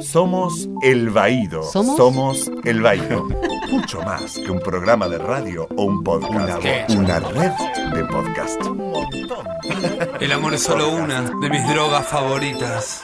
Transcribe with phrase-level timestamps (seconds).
[0.00, 1.62] Somos El Baído.
[1.62, 2.50] ¿Somos?
[2.64, 3.28] El Baído.
[3.70, 6.64] Mucho más que un programa de radio o un podcast.
[6.96, 7.52] Una, red
[7.94, 8.60] de podcast.
[10.20, 13.02] El amor es solo una de mis drogas favoritas.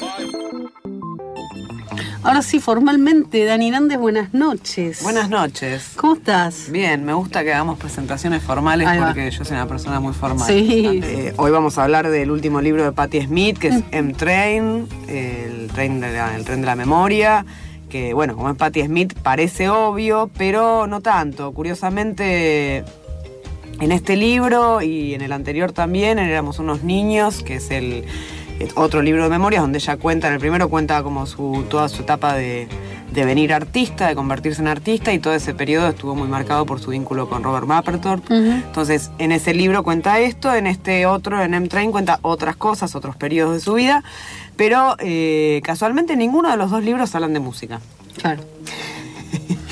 [2.23, 5.03] Ahora sí, formalmente, Dani Nández, buenas noches.
[5.03, 5.93] Buenas noches.
[5.97, 6.71] ¿Cómo estás?
[6.71, 10.47] Bien, me gusta que hagamos presentaciones formales porque yo soy una persona muy formal.
[10.47, 11.01] Sí.
[11.03, 15.71] Eh, hoy vamos a hablar del último libro de Patti Smith, que es M-Train, el
[15.73, 17.47] tren, de la, el tren de la memoria,
[17.89, 21.53] que bueno, como es Patti Smith parece obvio, pero no tanto.
[21.53, 22.85] Curiosamente,
[23.81, 28.05] en este libro y en el anterior también éramos unos niños, que es el
[28.75, 32.03] otro libro de memorias donde ella cuenta, en el primero cuenta como su, toda su
[32.03, 32.69] etapa de,
[33.13, 36.81] de venir artista, de convertirse en artista y todo ese periodo estuvo muy marcado por
[36.81, 38.35] su vínculo con Robert Mapplethorpe.
[38.35, 43.17] Entonces, en ese libro cuenta esto, en este otro, en M-Train, cuenta otras cosas, otros
[43.17, 44.05] periodos de su vida,
[44.57, 47.81] pero eh, casualmente ninguno de los dos libros hablan de música.
[48.21, 48.43] Claro.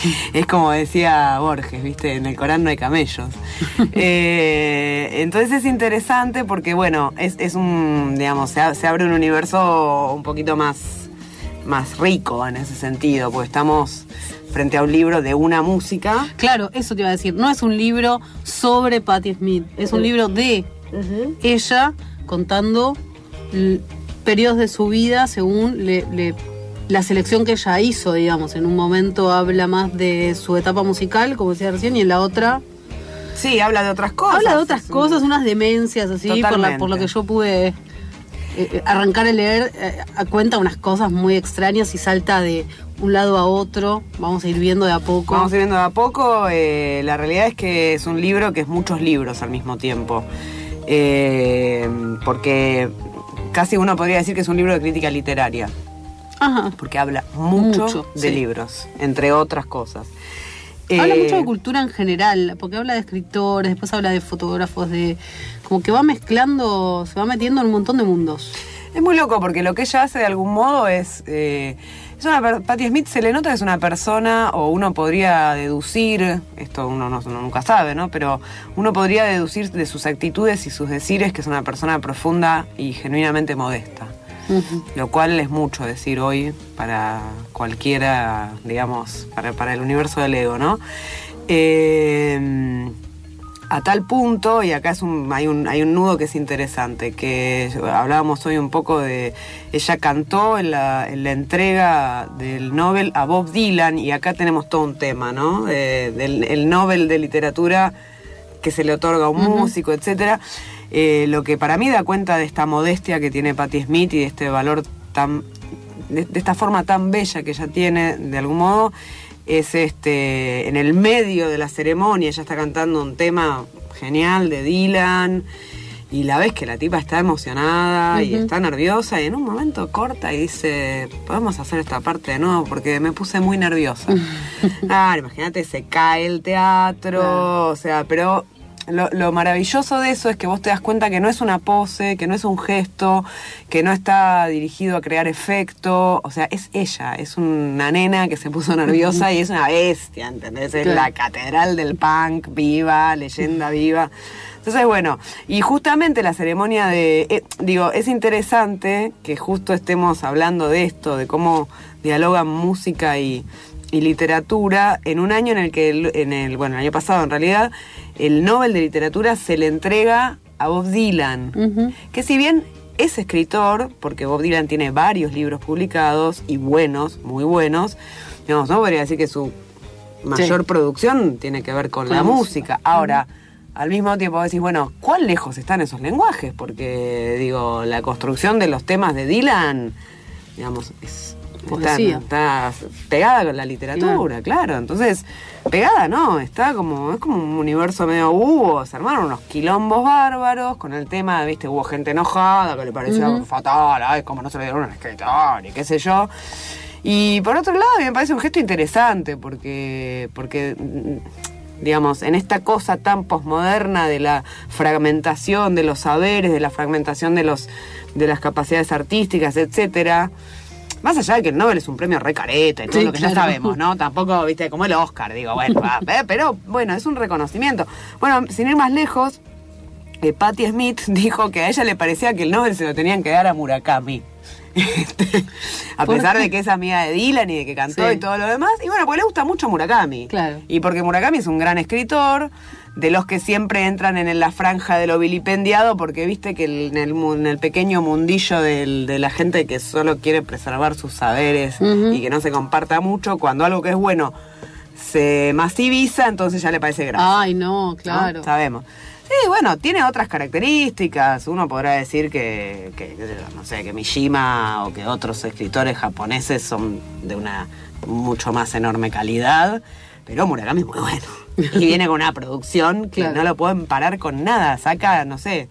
[0.32, 2.14] Es como decía Borges, ¿viste?
[2.14, 3.28] En el Corán no hay camellos.
[3.92, 10.22] Eh, entonces es interesante porque, bueno, es, es un, digamos, se, abre un universo un
[10.22, 10.78] poquito más,
[11.66, 14.04] más rico en ese sentido, porque estamos
[14.52, 16.26] frente a un libro de una música.
[16.36, 17.34] Claro, eso te iba a decir.
[17.34, 20.64] No es un libro sobre Patti Smith, es un libro de
[21.42, 21.92] ella
[22.26, 22.96] contando
[24.24, 26.34] periodos de su vida según le- le-
[26.88, 28.54] la selección que ella hizo, digamos.
[28.54, 32.20] En un momento habla más de su etapa musical, como decía recién, y en la
[32.20, 32.60] otra
[33.34, 34.36] Sí, habla de otras cosas.
[34.36, 37.74] habla de otras cosas, unas demencias así, por, la- por lo que yo pude eh,
[38.56, 39.98] eh, arrancar a leer, eh,
[40.30, 42.64] cuenta unas cosas muy extrañas y salta de
[43.00, 44.02] un lado a otro.
[44.18, 45.34] Vamos a ir viendo de a poco.
[45.34, 46.48] Vamos a ir viendo de a poco.
[46.50, 50.24] eh, la realidad es que es un libro que es muchos libros al mismo tiempo.
[52.24, 52.88] Porque
[53.52, 55.68] casi uno podría decir que es un libro de crítica literaria.
[56.40, 56.72] Ajá.
[56.76, 58.30] Porque habla mucho, Mucho, de sí.
[58.30, 60.06] libros, entre otras cosas.
[60.90, 64.88] Habla Eh, mucho de cultura en general, porque habla de escritores, después habla de fotógrafos,
[64.88, 65.18] de
[65.64, 68.52] como que va mezclando, se va metiendo en un montón de mundos.
[68.94, 71.22] Es muy loco porque lo que ella hace de algún modo es.
[71.26, 71.76] eh,
[72.18, 76.40] es una Patti Smith se le nota que es una persona, o uno podría deducir,
[76.56, 78.08] esto uno, no, uno nunca sabe, ¿no?
[78.08, 78.40] Pero
[78.74, 82.92] uno podría deducir de sus actitudes y sus decires que es una persona profunda y
[82.94, 84.08] genuinamente modesta.
[84.96, 87.20] Lo cual es mucho decir hoy para
[87.52, 90.78] cualquiera, digamos, para, el universo del ego, ¿no?
[91.48, 92.90] Eh,
[93.70, 97.12] a tal punto, y acá es un, hay, un, hay un nudo que es interesante,
[97.12, 99.34] que hablábamos hoy un poco de,
[99.72, 104.70] ella cantó en la, en la entrega del Nobel a Bob Dylan, y acá tenemos
[104.70, 105.64] todo un tema, ¿no?
[105.66, 107.92] De- del el Nobel de literatura
[108.60, 110.40] que se le otorga a un músico, etcétera.
[110.90, 114.20] Eh, lo que para mí da cuenta de esta modestia que tiene Patti Smith y
[114.20, 114.82] de este valor
[115.12, 115.44] tan,
[116.08, 118.92] de, de esta forma tan bella que ella tiene, de algún modo,
[119.46, 123.64] es este, en el medio de la ceremonia, ella está cantando un tema
[123.98, 125.44] genial de Dylan.
[126.10, 129.92] Y la ves que la tipa está emocionada y está nerviosa y en un momento
[129.92, 134.14] corta y dice, podemos hacer esta parte de nuevo porque me puse muy nerviosa.
[134.88, 137.66] ah, imagínate, se cae el teatro, Claro.
[137.68, 138.46] o sea, pero
[138.86, 141.58] lo, lo maravilloso de eso es que vos te das cuenta que no es una
[141.58, 143.22] pose, que no es un gesto,
[143.68, 148.38] que no está dirigido a crear efecto, o sea, es ella, es una nena que
[148.38, 150.72] se puso nerviosa y es una bestia, ¿entendés?
[150.72, 151.02] Es Claro.
[151.02, 154.10] la catedral del punk, viva, leyenda viva.
[154.68, 155.18] Entonces, bueno,
[155.48, 161.16] y justamente la ceremonia de, eh, digo, es interesante que justo estemos hablando de esto,
[161.16, 161.68] de cómo
[162.02, 163.46] dialogan música y,
[163.90, 167.24] y literatura en un año en el que, el- en el, bueno, el año pasado
[167.24, 167.70] en realidad,
[168.18, 172.62] el Nobel de Literatura se le entrega a Bob Dylan, que si bien
[172.98, 177.96] es escritor, porque Bob Dylan tiene varios libros publicados y buenos, muy buenos,
[178.46, 179.50] digamos, no podría decir que su
[180.24, 182.80] mayor producción tiene que ver con Con la la música.
[182.84, 183.26] Ahora,
[183.78, 186.52] al mismo tiempo decís, bueno, ¿cuán lejos están esos lenguajes?
[186.52, 189.94] Porque, digo, la construcción de los temas de Dylan,
[190.56, 191.36] digamos, es,
[191.80, 192.72] está,
[193.08, 194.76] pegada con la literatura, claro.
[194.76, 195.24] Entonces,
[195.70, 200.76] pegada no, está como, es como un universo medio hubo, se armaron unos quilombos bárbaros
[200.76, 203.44] con el tema, viste, hubo gente enojada que le parecía Ujú.
[203.44, 206.28] fatal, ay, como no se le dieron un escritor y qué sé yo.
[207.04, 210.74] Y por otro lado, a mí me parece un gesto interesante porque, porque
[211.80, 217.34] digamos, en esta cosa tan posmoderna de la fragmentación de los saberes, de la fragmentación
[217.34, 217.68] de los
[218.14, 220.30] de las capacidades artísticas, etcétera.
[221.02, 223.12] Más allá de que el Nobel es un premio re careta y todo Sí, lo
[223.12, 223.96] que ya sabemos, ¿no?
[223.96, 227.86] Tampoco, viste, como el Oscar, digo, bueno, va, eh, pero bueno, es un reconocimiento.
[228.18, 229.40] Bueno, sin ir más lejos,
[230.22, 233.22] eh, Patti Smith dijo que a ella le parecía que el Nobel se lo tenían
[233.22, 234.22] que dar a Murakami.
[234.74, 235.44] Este,
[235.96, 238.14] a pesar de que es amiga de Dylan y de que cantó Sí.
[238.14, 238.70] y todo lo demás.
[238.84, 240.28] Y bueno, porque le gusta mucho Murakami.
[240.28, 240.58] Claro.
[240.68, 242.50] Y porque Murakami es un gran escritor,
[242.96, 246.88] de los que siempre entran en la franja de lo vilipendiado, porque viste que el-
[246.92, 250.94] en, el, mu- en el pequeño mundillo del- de la gente que solo quiere preservar
[250.96, 254.32] sus saberes y que no se comparta mucho, cuando algo que es bueno
[254.96, 257.36] se masiviza, entonces ya le parece gracioso.
[257.38, 257.96] Ay, no, ¿no?
[257.96, 258.42] claro.
[258.42, 258.84] Sabemos.
[259.28, 261.46] Sí, bueno, tiene otras características.
[261.48, 263.14] Uno podrá decir que, que,
[263.54, 267.66] no sé, que Mishima o que otros escritores japoneses son de una
[268.06, 269.82] mucho más enorme calidad,
[270.24, 271.26] pero Murakami es muy bueno.
[271.74, 273.34] Y viene con una producción que Claro.
[273.34, 274.78] no lo pueden parar con nada.
[274.78, 275.68] Saca, no sé,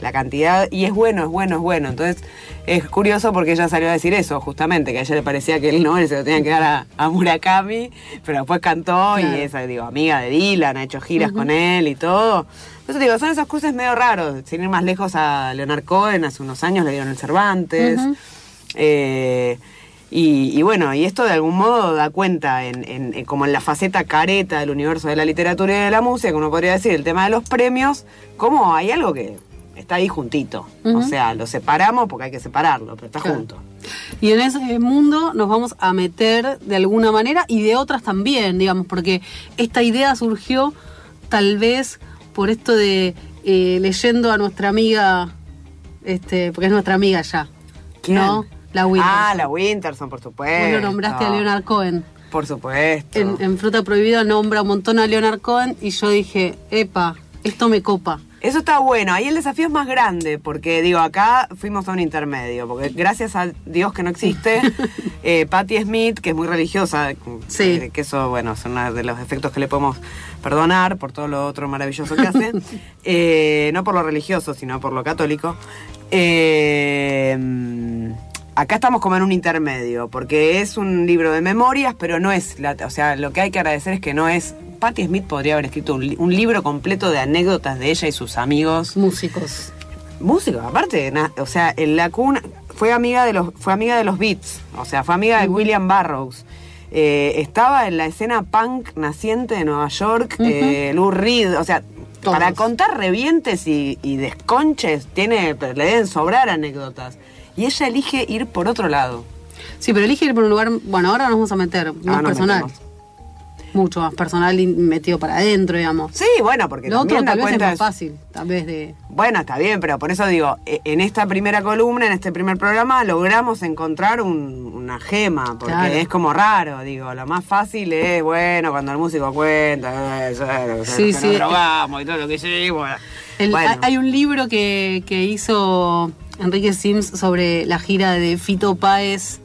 [0.00, 0.68] la cantidad.
[0.70, 1.88] Y es bueno, es bueno, es bueno.
[1.88, 2.22] Entonces
[2.66, 5.68] es curioso porque ella salió a decir eso, justamente, que a ella le parecía que
[5.70, 7.90] el Nobel se lo tenían que dar a, a Murakami,
[8.24, 9.20] pero después cantó Claro.
[9.36, 12.46] y es, digo, amiga de Dylan, ha hecho giras con él y todo.
[12.80, 14.42] Entonces digo, son esos cruces medio raros.
[14.46, 18.00] Sin ir más lejos a Leonard Cohen, hace unos años le dieron el Cervantes.
[18.74, 19.58] Eh,
[20.10, 23.52] y, y bueno, y esto de algún modo da cuenta en, en- en- como en
[23.52, 26.92] la faceta careta del universo de la literatura y de la música, como podría decir,
[26.92, 28.04] el tema de los premios,
[28.36, 29.36] como hay algo que
[29.76, 30.66] está ahí juntito.
[30.84, 33.36] O sea, lo separamos porque hay que separarlo, pero está Claro.
[33.36, 33.56] junto.
[34.20, 38.58] Y en ese mundo nos vamos a meter de alguna manera y de otras también,
[38.58, 39.22] digamos, porque
[39.56, 40.72] esta idea surgió
[41.28, 42.00] tal vez
[42.32, 43.14] por esto de
[43.44, 45.28] eh, leyendo a nuestra amiga,
[46.04, 47.48] este, porque es nuestra amiga ya.
[48.02, 48.18] ¿Quién?
[48.18, 48.44] ¿No?
[48.72, 49.16] La Winterson.
[49.18, 50.64] Ah, la Winterson, por supuesto.
[50.64, 52.04] Vos lo nombraste a Leonard Cohen.
[52.30, 53.18] Por supuesto.
[53.18, 57.14] En, en Fruta Prohibida nombra un montón a Leonard Cohen y yo dije, epa,
[57.44, 58.20] esto me copa.
[58.42, 59.12] Eso está bueno.
[59.12, 63.34] Ahí el desafío es más grande, porque digo, acá fuimos a un intermedio, porque gracias
[63.34, 64.60] a Dios que no existe,
[65.22, 67.12] eh, Patti Smith, que es muy religiosa,
[67.48, 67.62] Sí.
[67.82, 69.96] eh, que eso, bueno, son uno de los efectos que le podemos
[70.42, 72.52] perdonar por todo lo otro maravilloso que hace,
[73.04, 75.56] eh, no por lo religioso, sino por lo católico.
[76.10, 77.36] Eh,
[78.54, 82.60] acá estamos como en un intermedio, porque es un libro de memorias, pero no es,
[82.60, 84.54] la, o sea, lo que hay que agradecer es que no es...
[84.76, 88.12] Patti Smith podría haber escrito un, li- un libro completo de anécdotas de ella y
[88.12, 88.96] sus amigos.
[88.96, 89.72] Músicos.
[90.20, 92.42] Músicos, aparte, na- o sea, en la cuna
[92.74, 95.86] fue amiga de los fue amiga de los Beats, o sea, fue amiga de William
[95.88, 96.44] Burroughs.
[96.90, 101.82] Eh, estaba en la escena punk naciente de Nueva York, eh, Lou Reed, o sea,
[102.22, 102.38] Todos.
[102.38, 107.18] para contar revientes y, y desconches, tiene, le deben sobrar anécdotas.
[107.56, 109.24] Y ella elige ir por otro lado.
[109.78, 112.22] Sí, pero elige ir por un lugar, bueno, ahora nos vamos a meter, más Ah,
[112.22, 112.64] personal.
[112.64, 112.85] metemos.
[113.72, 116.12] Mucho más personal y metido para adentro, digamos.
[116.14, 118.94] Sí, bueno, porque Lo otro también da tal vez es más fácil, tal vez de...
[119.10, 122.56] Bueno, está bien, pero por eso digo, e- en esta primera columna, en este primer
[122.56, 125.92] programa, logramos encontrar un- una gema, porque Claro.
[125.94, 130.82] es como raro, digo, lo más fácil es, bueno, cuando el músico cuenta, eh, eh,
[130.86, 131.26] Sí, que sí.
[131.26, 132.88] nos drogamos y todo lo que hicimos.
[133.38, 138.38] El- bueno, hay- Hay un libro que, que hizo Enrique Sims sobre la gira de
[138.38, 139.40] Fito Páez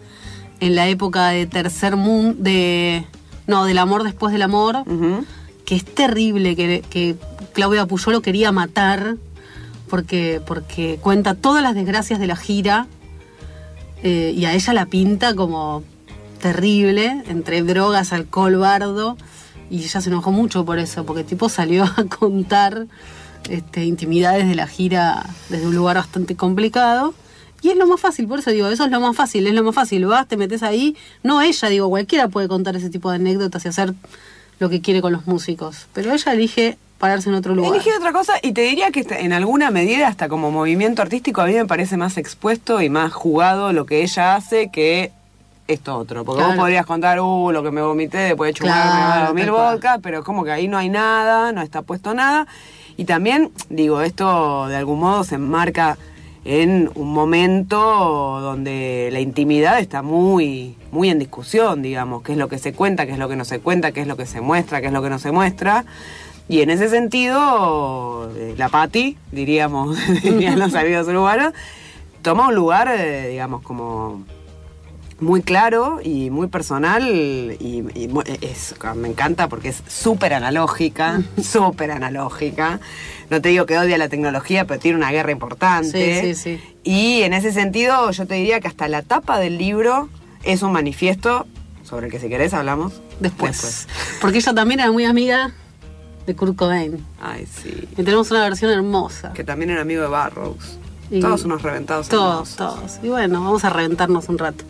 [0.62, 3.04] en la época de Tercer Mundo, de...
[3.52, 4.86] No, del amor después del amor,
[5.66, 7.18] que es terrible, que, que
[7.52, 9.18] Claudia Puyol lo quería matar
[9.90, 12.88] porque, porque cuenta todas las desgracias de la gira
[14.04, 15.84] eh, y a ella la pinta como
[16.42, 19.18] terrible, entre drogas, alcohol, bardo,
[19.70, 22.88] y ella se enojó mucho por eso, porque el tipo salió a contar
[23.50, 27.14] este, intimidades de la gira desde un lugar bastante complicado.
[27.62, 29.64] Y es lo más fácil, por eso digo, eso es lo más fácil, es lo
[29.64, 30.06] más fácil.
[30.06, 30.96] Vas, te metes ahí.
[31.24, 33.94] No ella, digo, cualquiera puede contar ese tipo de anécdotas y hacer
[34.60, 35.88] lo que quiere con los músicos.
[35.94, 37.74] Pero ella elige pararse en otro lugar.
[37.74, 41.42] Elegí otra cosa y te diría que este- en alguna medida, hasta como movimiento artístico,
[41.42, 45.12] a mí me parece más expuesto y más jugado lo que ella hace que
[45.68, 46.26] esto otro.
[46.26, 46.54] Porque Claro.
[46.56, 49.74] vos podrías contar, uh, lo que me vomité después de chuparme Claro, mil tal cual.
[49.76, 52.46] vodka, pero es como que ahí no hay nada, no está puesto nada.
[52.98, 55.98] Y también, digo, esto de algún modo se enmarca
[56.44, 57.78] en un momento
[58.42, 63.06] donde la intimidad está muy, muy en discusión, digamos, qué es lo que se cuenta,
[63.06, 64.94] qué es lo que no se cuenta, qué es lo que se muestra, qué es
[64.94, 65.86] lo que no se muestra.
[66.50, 71.54] Y en ese sentido, eh, la Patti, diríamos, dirían los amigos urbanos,
[72.24, 74.24] toma un lugar, eh, digamos, como
[75.22, 77.86] muy claro y muy personal y,
[78.42, 82.80] es, me encanta porque es súper analógica, súper analógica.
[83.30, 86.22] No te digo que odia la tecnología, pero tiene una guerra importante.
[86.22, 86.76] Sí, sí, sí.
[86.84, 90.10] Y en ese sentido yo te diría que hasta la tapa del libro
[90.44, 91.46] es un manifiesto
[91.84, 93.88] sobre el que si querés hablamos Después.
[94.20, 95.52] Porque ella también era muy amiga
[96.26, 97.06] de Kurt Cobain.
[97.22, 97.88] Ay, sí.
[97.92, 99.32] Y tenemos una versión hermosa.
[99.34, 100.80] Que también era amigo de Barrows.
[101.12, 102.10] Y- Todos unos reventados.
[102.10, 102.56] Todos, hermosos.
[102.58, 103.00] todos.
[103.04, 104.64] Y bueno, vamos a reventarnos un rato.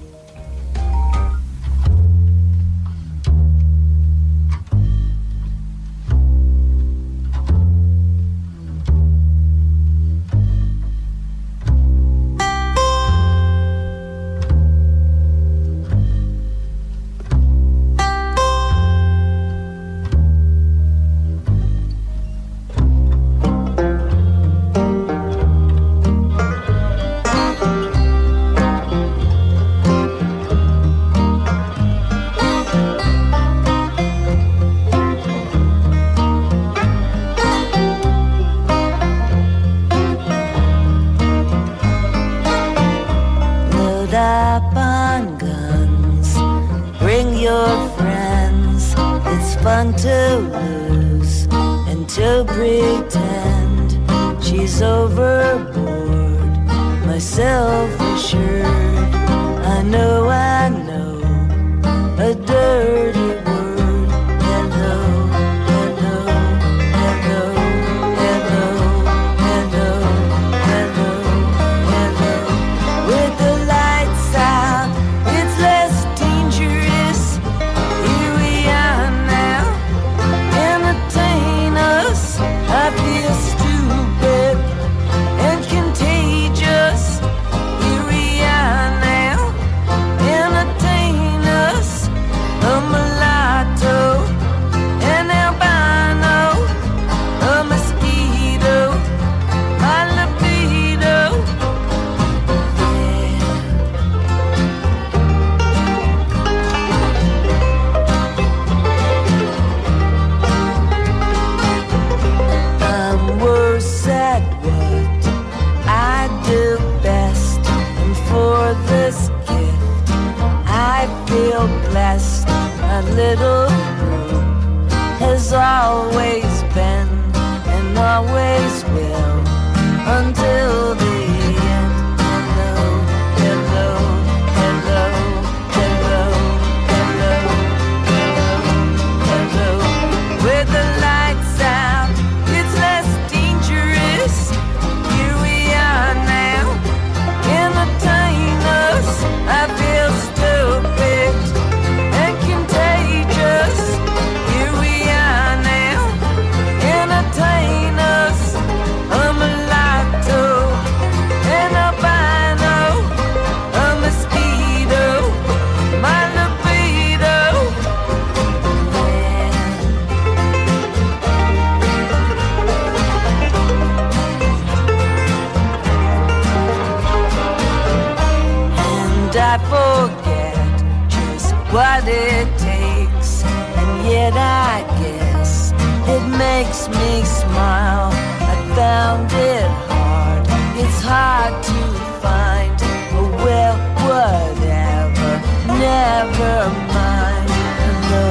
[186.88, 188.10] Makes me smile.
[188.42, 190.44] I found it hard,
[190.78, 191.80] it's hard to
[192.22, 192.74] find.
[193.14, 195.30] Oh, well, whatever,
[195.78, 197.50] never mind.
[197.86, 198.26] Hello,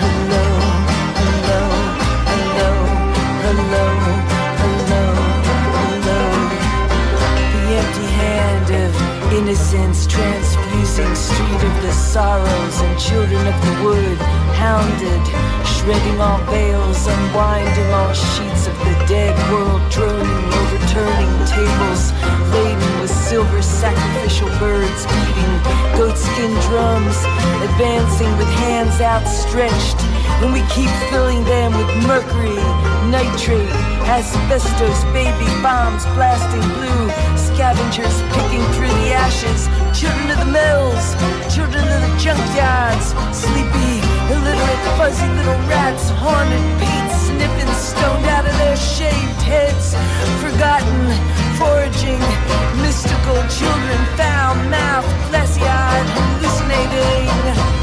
[0.00, 0.44] hello,
[1.20, 1.60] hello,
[2.32, 2.64] hello,
[3.44, 3.84] hello,
[4.62, 5.04] hello,
[5.76, 6.20] hello.
[7.52, 8.92] The empty hand of
[9.34, 14.18] innocence transfusing street of the sorrows and children of the wood
[14.56, 22.14] hounded shredding all veils unwinding all sheets of the dead world droning overturning tables
[22.54, 25.54] laden with silver sacrificial birds beating
[25.98, 27.18] goatskin drums
[27.66, 29.98] advancing with hands outstretched.
[30.38, 32.62] And we keep filling them with mercury
[33.10, 33.74] nitrate
[34.06, 39.66] asbestos baby bombs blasting blue scavengers picking through the ashes.
[39.98, 41.06] Children of the mills
[41.50, 48.54] children of the junkyards sleepy illiterate fuzzy little rats haunted paint sniffing stoned out of
[48.58, 49.94] their shaved heads.
[50.44, 51.00] Forgotten
[51.58, 52.22] foraging
[52.82, 57.81] mystical children foul mouthed glassy eyed hallucinating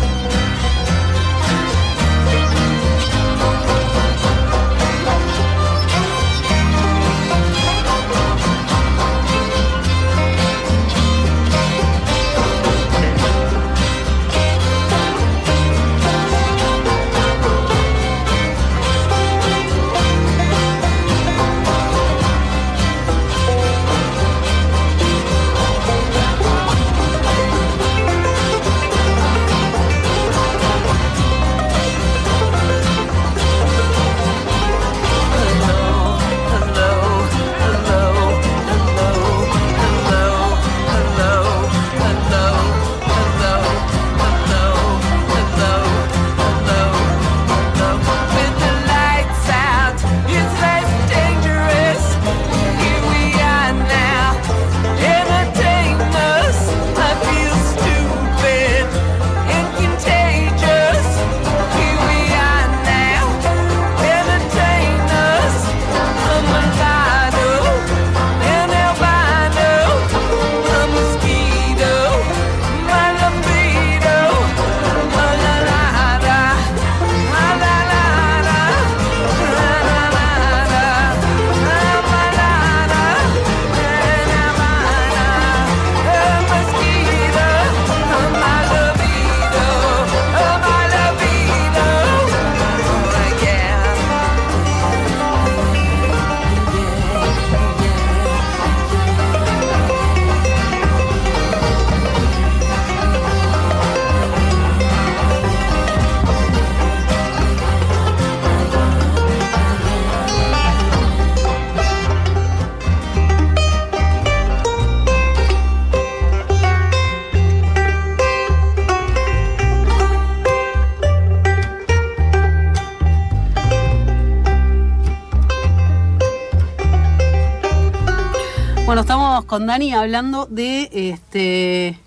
[129.50, 132.00] con Dani hablando de este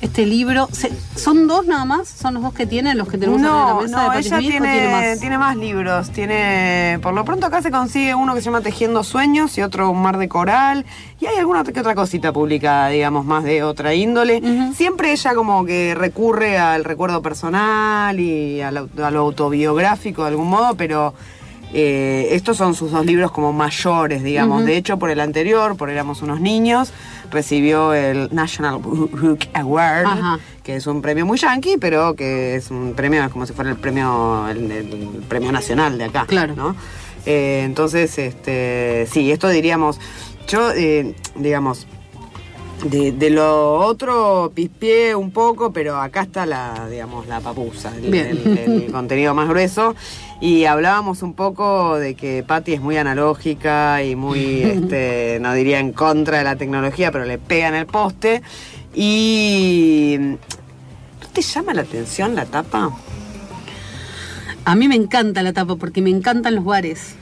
[0.00, 0.68] este libro.
[1.14, 2.08] ¿Son dos nada más?
[2.08, 4.18] ¿Son los dos que tienen, los que tenemos acá en la No, mesa no, de
[4.18, 5.20] ella Smith, tiene, tiene más?
[5.20, 6.10] tiene más libros.
[6.10, 9.90] Tiene, por lo pronto acá se consigue uno que se llama Tejiendo Sueños y otro
[9.90, 10.84] Un Mar de Coral.
[11.20, 14.42] Y hay alguna que otra cosita publicada, digamos, más de otra índole.
[14.74, 20.30] Siempre ella como que recurre al recuerdo personal y a lo, a lo autobiográfico de
[20.30, 21.14] algún modo, pero
[21.72, 24.64] eh, estos son sus dos libros como mayores, digamos.
[24.64, 26.92] De hecho, por el anterior, por Éramos unos niños,
[27.30, 30.38] recibió el National Book Award Ajá.
[30.62, 33.76] que es un premio muy yankee, pero que es un premio como si fuera el
[33.76, 36.54] premio el, el premio nacional de acá, Claro.
[36.56, 36.76] ¿no?
[37.24, 39.98] Eh, entonces, este, sí, esto diríamos,
[40.48, 41.86] yo, eh, digamos,
[42.84, 48.10] de, de lo otro pispié un poco, pero acá está la, digamos, la papusa, el,
[48.10, 48.26] Bien.
[48.28, 49.94] el- el contenido más grueso.
[50.40, 55.78] Y hablábamos un poco de que Patty es muy analógica y muy, este, no diría
[55.78, 58.42] en contra de la tecnología, pero le pega en el poste.
[58.94, 60.16] Y.
[60.18, 62.90] ¿No te llama la atención la tapa?
[64.64, 67.14] A mí me encanta la tapa porque me encantan los bares.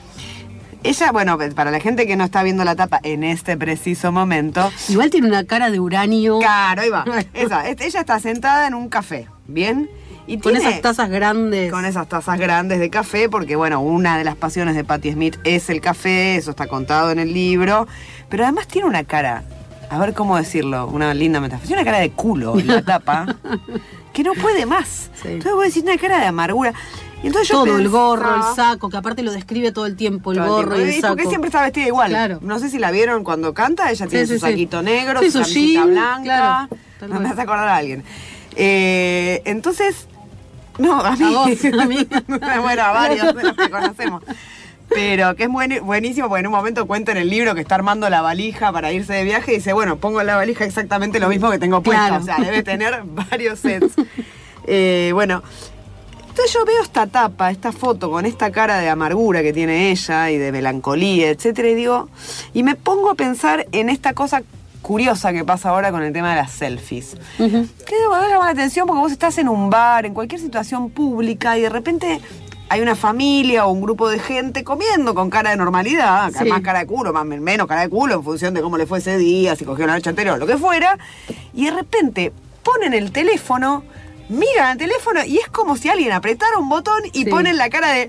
[0.83, 4.71] Ella, bueno, para la gente que no está viendo la tapa en este preciso momento,
[4.89, 6.39] Igual tiene una cara de uranio.
[6.39, 7.05] Claro, ahí va.
[7.35, 9.91] Esa, ella está sentada en un café, ¿bien?
[10.27, 11.71] Y Con tiene- esas tazas grandes.
[11.71, 15.37] Con esas tazas grandes de café, porque bueno, una de las pasiones de Patti Smith
[15.45, 17.87] es el café, eso está contado en el libro,
[18.29, 19.43] pero además tiene una cara,
[19.91, 23.27] a ver cómo decirlo, una linda metáfora, tiene una cara de culo en la tapa,
[24.13, 25.11] que no puede más.
[25.21, 25.29] Sí.
[25.29, 26.73] Entonces voy a decir una cara de amargura.
[27.23, 30.33] Y entonces yo todo, el gorro, el saco, que aparte lo describe todo el tiempo,
[30.33, 31.15] el gorro y el ¿Y saco.
[31.15, 32.09] por qué siempre está vestida igual?
[32.11, 32.39] Claro.
[32.41, 35.31] No sé si la vieron cuando canta, ella tiene Sí, su sí, saquito negro, Sí,
[35.31, 36.23] su su camiseta blanca.
[36.23, 36.69] claro,
[37.03, 37.27] No me cual.
[37.27, 38.05] hace acordar a alguien.
[38.57, 40.07] Eh, entonces,
[40.79, 41.25] no, a mí.
[41.25, 41.49] A vos,
[41.81, 42.09] a mí.
[42.63, 44.23] bueno, a varios de los que conocemos.
[44.89, 47.77] Pero que es buen- buenísimo porque en un momento cuenta en el libro que está
[47.77, 51.21] armando la valija para irse de viaje y dice, bueno, pongo en la valija exactamente
[51.21, 52.03] lo mismo que tengo puesto.
[52.07, 52.23] Claro.
[52.23, 53.93] O sea, debe tener varios sets.
[54.67, 55.43] Eh, bueno,
[56.41, 60.31] entonces yo veo esta tapa, esta foto con esta cara de amargura que tiene ella
[60.31, 62.09] y de melancolía, etcétera, y digo,
[62.55, 64.43] y me pongo a pensar en esta cosa
[64.81, 67.17] curiosa que pasa ahora con el tema de las selfies.
[67.37, 71.59] Que me llama la atención porque vos estás en un bar, en cualquier situación pública,
[71.59, 72.21] y de repente
[72.71, 76.45] hay una familia o un grupo de gente comiendo con cara de normalidad, Sí.
[76.49, 79.01] más cara de culo, más menos cara de culo, en función de cómo le fue
[79.01, 80.97] ese día, si cogió la noche anterior, lo que fuera,
[81.53, 83.83] y de repente ponen el teléfono,
[84.31, 87.31] miran el teléfono y es como si alguien apretara un botón y Sí.
[87.31, 88.09] ponen la cara de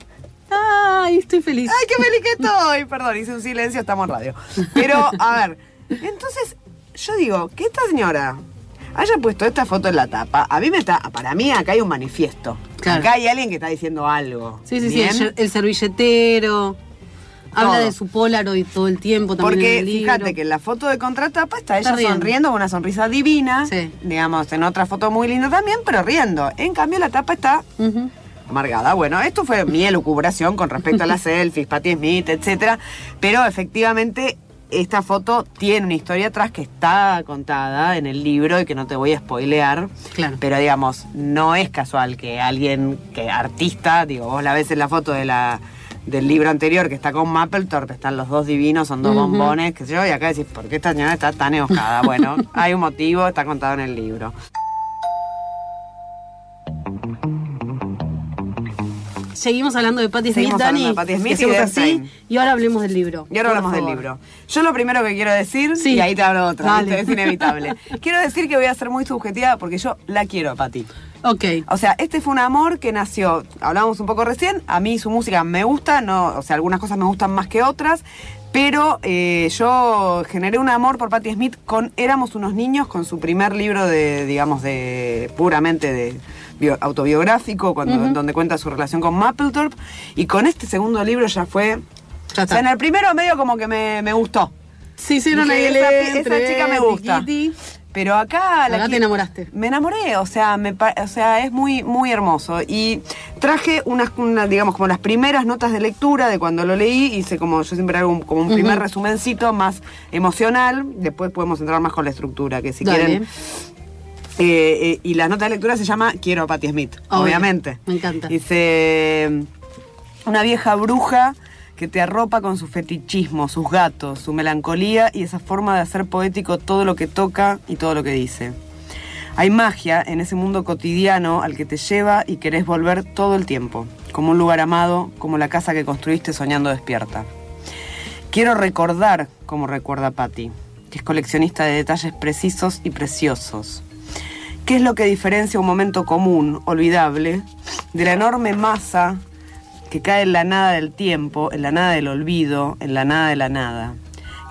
[0.53, 1.69] Ay, estoy feliz.
[1.71, 2.83] ¡Ay, qué feliz que estoy!
[2.85, 4.35] Perdón, hice un silencio, estamos en radio.
[4.73, 5.57] Pero, a ver,
[5.89, 6.57] entonces,
[6.95, 8.35] yo digo, que esta señora
[8.93, 11.79] haya puesto esta foto en la tapa, a mí me está, para mí acá hay
[11.79, 12.57] un manifiesto.
[12.81, 12.99] Claro.
[12.99, 14.59] Acá hay alguien que está diciendo algo.
[14.65, 16.75] Sí, sí, sí, el servilletero.
[17.53, 17.85] Habla Todo.
[17.85, 19.53] de su Polaroid todo el tiempo también.
[19.53, 20.13] en Porque el libro.
[20.13, 22.13] fíjate que en la foto de contratapa está ella Está riendo.
[22.15, 23.65] sonriendo con una sonrisa divina.
[23.65, 23.91] Sí.
[24.03, 26.49] Digamos, en otra foto muy linda también, pero riendo.
[26.57, 27.63] En cambio, la tapa está
[28.49, 28.93] amargada.
[28.93, 32.79] Bueno, esto fue mi elucubración con respecto a las selfies, Patti Smith, etcétera.
[33.19, 34.37] Pero efectivamente,
[34.69, 38.87] esta foto tiene una historia atrás que está contada en el libro y que no
[38.87, 39.89] te voy a spoilear.
[40.13, 40.37] Claro.
[40.39, 44.87] Pero digamos, no es casual que alguien, que artista, digo, vos la ves en la
[44.87, 45.59] foto de la
[46.05, 49.85] del libro anterior que está con Mapplethorpe, están los dos divinos, son dos bombones, qué
[49.85, 52.01] sé yo, y acá decís, ¿por qué esta señora está tan enojada?
[52.11, 54.33] Bueno, hay un motivo, está contado en el libro.
[59.33, 60.87] Seguimos hablando de Patti Smith, Dani.
[60.89, 62.03] de Patti Smith y así.
[62.29, 63.27] Y ahora hablemos del libro.
[63.31, 64.19] Y ahora hablamos del libro.
[64.47, 65.95] Yo lo primero que quiero decir, Sí.
[65.95, 67.75] y ahí te hablo otra, es inevitable.
[68.01, 70.85] quiero decir que voy a ser muy subjetiva porque yo la quiero a Pati.
[71.23, 71.45] Ok.
[71.69, 75.09] O sea, este fue un amor que nació, hablábamos un poco recién, a mí su
[75.09, 78.03] música me gusta, no, o sea, algunas cosas me gustan más que otras,
[78.51, 83.19] pero eh, yo generé un amor por Patti Smith con Éramos unos niños, con su
[83.19, 86.19] primer libro de, digamos, de puramente de
[86.59, 89.77] bio- autobiográfico, cuando, donde cuenta su relación con Mapplethorpe,
[90.15, 91.79] y con este segundo libro ya fue...
[92.35, 94.51] Ya O sea, en el primero medio como que me, me gustó.
[94.95, 97.19] Sí, sí, no, Dije, esa chica me gusta.
[97.25, 97.53] tiquiti.
[97.93, 99.47] Pero acá Acá qui- te enamoraste.
[99.51, 102.61] Me enamoré, o sea, me, o sea, es muy, muy hermoso.
[102.61, 103.01] Y
[103.39, 107.13] traje unas, una, digamos, como las primeras notas de lectura de cuando lo leí.
[107.15, 110.85] Hice como, yo siempre hago un, como un primer resumencito más emocional.
[110.97, 112.97] Después podemos entrar más con la estructura, que si Dale.
[113.05, 113.23] quieren.
[114.39, 117.77] Eh, eh, y la nota de lectura se llama Quiero a Patti Smith, Obvio, obviamente.
[117.85, 118.27] me encanta.
[118.29, 119.43] Dice,
[120.25, 121.35] una vieja bruja
[121.81, 126.05] que te arropa con su fetichismo, sus gatos, su melancolía y esa forma de hacer
[126.05, 128.53] poético todo lo que toca y todo lo que dice.
[129.35, 133.47] Hay magia en ese mundo cotidiano al que te lleva y querés volver todo el
[133.47, 137.25] tiempo, como un lugar amado, como la casa que construiste soñando despierta.
[138.29, 140.51] Quiero recordar como recuerda Patty.
[140.91, 143.81] que es coleccionista de detalles precisos y preciosos.
[144.67, 147.41] ¿Qué es lo que diferencia un momento común, olvidable,
[147.93, 149.17] de la enorme masa
[149.91, 153.29] que cae en la nada del tiempo, en la nada del olvido, en la nada
[153.29, 153.93] de la nada?